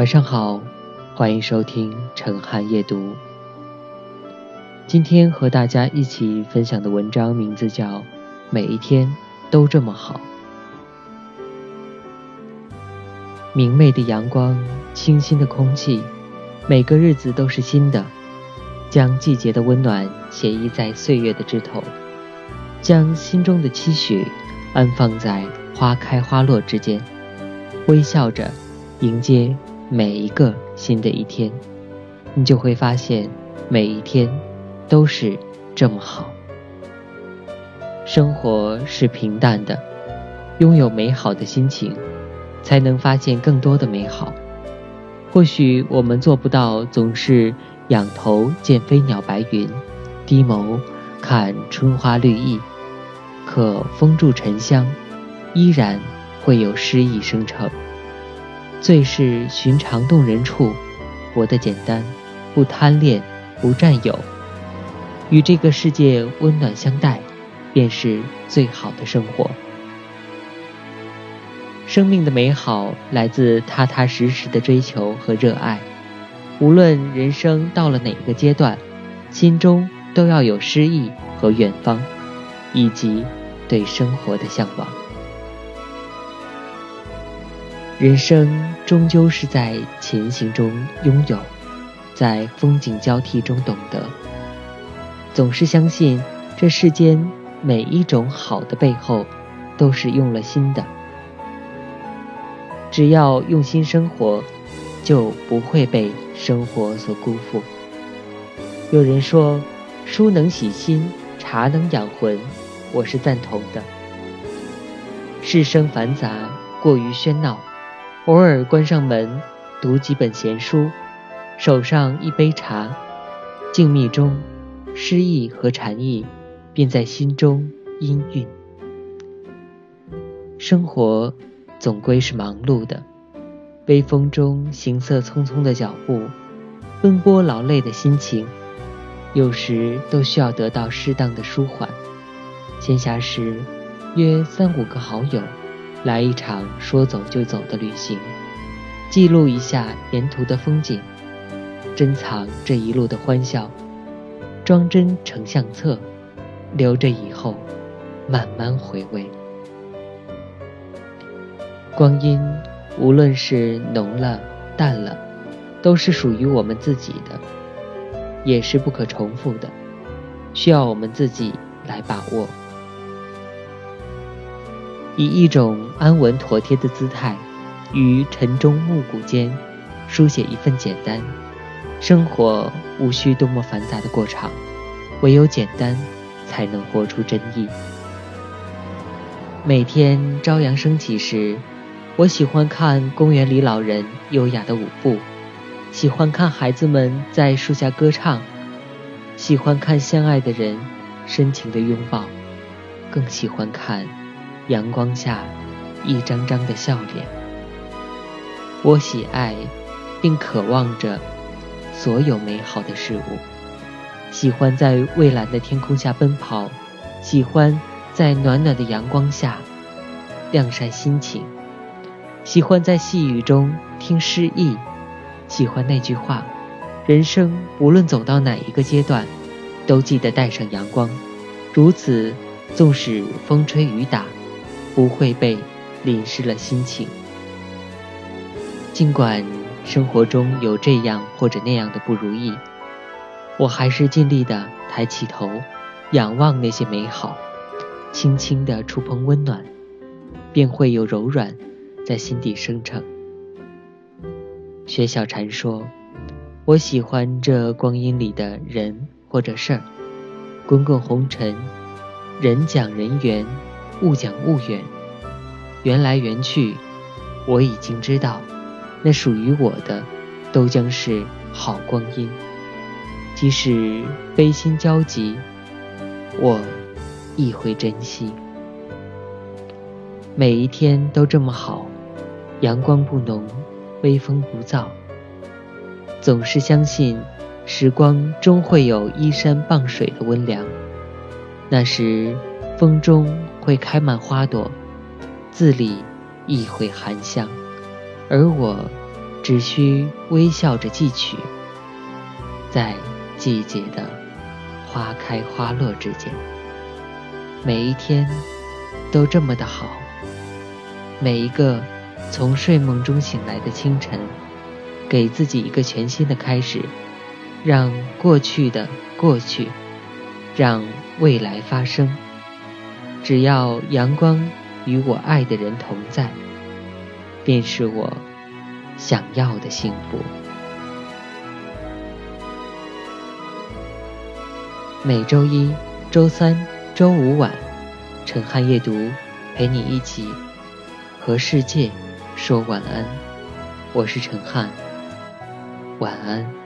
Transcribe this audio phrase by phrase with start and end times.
[0.00, 0.58] 晚上好，
[1.14, 3.10] 欢迎收听陈汉夜读。
[4.86, 7.84] 今天和大家一起分享的文章名字叫
[8.48, 9.14] 《每一天
[9.50, 10.18] 都这么好》。
[13.52, 14.58] 明媚的阳光，
[14.94, 16.02] 清新的空气，
[16.66, 18.02] 每个日子都是新的。
[18.88, 21.84] 将季节的温暖写意在岁月的枝头，
[22.80, 24.26] 将心中的期许
[24.72, 26.98] 安放在花开花落之间，
[27.86, 28.50] 微笑着
[29.00, 29.54] 迎接。
[29.92, 31.50] 每一个新的一天，
[32.34, 33.28] 你就会发现，
[33.68, 34.30] 每一天
[34.88, 35.36] 都是
[35.74, 36.30] 这么好。
[38.06, 39.76] 生活是平淡的，
[40.60, 41.92] 拥有美好的心情，
[42.62, 44.32] 才能发现更多的美好。
[45.32, 47.52] 或许我们做不到总是
[47.88, 49.68] 仰头见飞鸟白云，
[50.24, 50.78] 低眸
[51.20, 52.60] 看春花绿意，
[53.44, 54.86] 可风住沉香，
[55.52, 55.98] 依然
[56.44, 57.68] 会有诗意生成。
[58.80, 60.72] 最是寻常动人处，
[61.34, 62.02] 活得简单，
[62.54, 63.22] 不贪恋，
[63.60, 64.18] 不占有，
[65.28, 67.20] 与这个世界温暖相待，
[67.74, 69.50] 便是最好的生活。
[71.86, 75.78] 生命的美好来自踏踏实实的追求和热爱。
[76.58, 78.78] 无论人生到了哪个阶段，
[79.30, 82.00] 心中都要有诗意和远方，
[82.72, 83.24] 以及
[83.68, 84.86] 对生活的向往。
[88.00, 88.48] 人生
[88.86, 90.72] 终究是在前行中
[91.04, 91.38] 拥有，
[92.14, 94.02] 在风景交替中懂得。
[95.34, 96.18] 总是相信
[96.56, 99.26] 这世间每一种好的背后，
[99.76, 100.82] 都是用了心的。
[102.90, 104.42] 只要用心生活，
[105.04, 107.62] 就不会被生活所辜负。
[108.92, 109.60] 有人说，
[110.06, 111.06] 书能洗心，
[111.38, 112.38] 茶能养魂，
[112.94, 113.82] 我是赞同的。
[115.42, 116.48] 世生繁杂，
[116.82, 117.60] 过于喧闹。
[118.26, 119.40] 偶尔关上门，
[119.80, 120.90] 读几本闲书，
[121.56, 122.94] 手上一杯茶，
[123.72, 124.36] 静谧中，
[124.94, 126.26] 诗意和禅意
[126.74, 128.46] 便在心中氤氲。
[130.58, 131.32] 生活
[131.78, 133.02] 总归是忙碌的，
[133.86, 136.20] 微风中行色匆匆的脚步，
[137.00, 138.46] 奔波劳累的心情，
[139.32, 141.88] 有时都需要得到适当的舒缓。
[142.80, 143.56] 闲暇时，
[144.14, 145.40] 约三五个好友。
[146.04, 148.18] 来一场说走就走的旅行，
[149.10, 151.00] 记录一下沿途的风景，
[151.94, 153.70] 珍藏这一路的欢笑，
[154.64, 155.98] 装帧成相册，
[156.74, 157.54] 留着以后
[158.28, 159.28] 慢慢回味。
[161.94, 162.40] 光阴
[162.98, 164.40] 无论是浓了
[164.78, 165.18] 淡了，
[165.82, 167.38] 都是属于我们自己的，
[168.42, 169.68] 也是不可重复的，
[170.54, 171.52] 需要我们自己
[171.86, 172.46] 来把握。
[175.20, 177.36] 以一种安稳妥帖的姿态，
[177.92, 179.54] 于晨钟暮鼓间，
[180.08, 181.20] 书写一份简单。
[182.00, 184.50] 生活无需多么繁杂的过场，
[185.20, 185.94] 唯有简单，
[186.46, 187.68] 才能活出真意。
[189.62, 191.58] 每天朝阳升起时，
[192.16, 195.18] 我喜欢看公园里老人优雅的舞步，
[195.92, 198.40] 喜欢看孩子们在树下歌唱，
[199.36, 200.78] 喜欢看相爱的人
[201.26, 202.24] 深情的拥抱，
[203.10, 204.06] 更喜欢看。
[204.70, 205.40] 阳光下，
[206.06, 207.26] 一张张的笑脸。
[208.82, 209.56] 我喜爱，
[210.22, 211.18] 并渴望着
[211.92, 213.36] 所有美好的事物。
[214.30, 216.70] 喜欢在蔚蓝的天空下奔跑，
[217.20, 217.80] 喜欢
[218.14, 219.56] 在暖暖的阳光下
[220.52, 221.44] 晾晒心情，
[222.44, 224.76] 喜欢在细雨中听诗意，
[225.48, 226.46] 喜欢那句话：
[227.08, 229.26] 人生无论走到哪一个阶段，
[229.88, 231.10] 都记得带上阳光。
[231.74, 232.32] 如此，
[232.76, 234.24] 纵使风吹雨打。
[234.94, 235.58] 不会被
[236.04, 237.06] 淋湿了心情。
[238.92, 239.44] 尽管
[239.84, 242.52] 生活中有这样或者那样的不如意，
[243.58, 245.50] 我还是尽力的抬起头，
[246.12, 247.36] 仰望那些美好，
[248.12, 249.64] 轻轻的触碰温暖，
[250.52, 251.56] 便会有柔软
[252.04, 253.02] 在心底生成。
[254.86, 255.86] 薛小禅说
[256.66, 259.82] ：“我喜欢这光阴里的人或者事儿，
[260.66, 261.54] 滚滚红尘，
[262.40, 263.46] 人讲人缘。”
[264.02, 264.82] 勿讲勿远，
[265.82, 266.74] 缘来缘去，
[267.46, 268.40] 我已经知道，
[269.02, 270.02] 那属于我的，
[270.52, 272.28] 都将是好光阴。
[273.34, 274.02] 即使
[274.34, 275.36] 悲心交集，
[276.40, 276.58] 我
[277.36, 278.32] 亦会珍惜。
[280.34, 281.86] 每一天都这么好，
[282.60, 283.44] 阳光不浓，
[284.02, 284.84] 微风不燥。
[286.20, 287.18] 总是相信，
[287.66, 290.64] 时光终会有依山傍水的温凉。
[291.68, 292.36] 那时。
[292.78, 293.26] 风中
[293.60, 294.70] 会开满花朵，
[295.50, 296.02] 字里
[296.46, 297.48] 亦会含香，
[298.28, 298.90] 而我
[299.42, 301.36] 只需微笑着记取，
[302.70, 302.94] 在
[303.36, 304.10] 季节的
[304.86, 306.32] 花开花落之间，
[307.64, 308.28] 每一天
[309.12, 309.86] 都这么的好。
[311.20, 311.82] 每一个
[312.30, 314.18] 从睡梦中醒来的清晨，
[315.08, 316.80] 给自己一个全新的开始，
[317.62, 319.68] 让过去的过去，
[320.56, 320.82] 让
[321.18, 322.10] 未来发生。
[323.22, 324.50] 只要阳光
[324.86, 326.30] 与我爱的人同在，
[327.44, 328.12] 便是我
[328.96, 330.18] 想要的幸福。
[335.02, 335.72] 每周一、
[336.10, 337.52] 周三、周五晚，
[338.26, 339.10] 陈汉夜读
[339.54, 340.28] 陪你一起
[341.20, 341.90] 和世界
[342.36, 343.04] 说晚安。
[343.92, 344.68] 我是陈汉，
[345.98, 346.59] 晚安。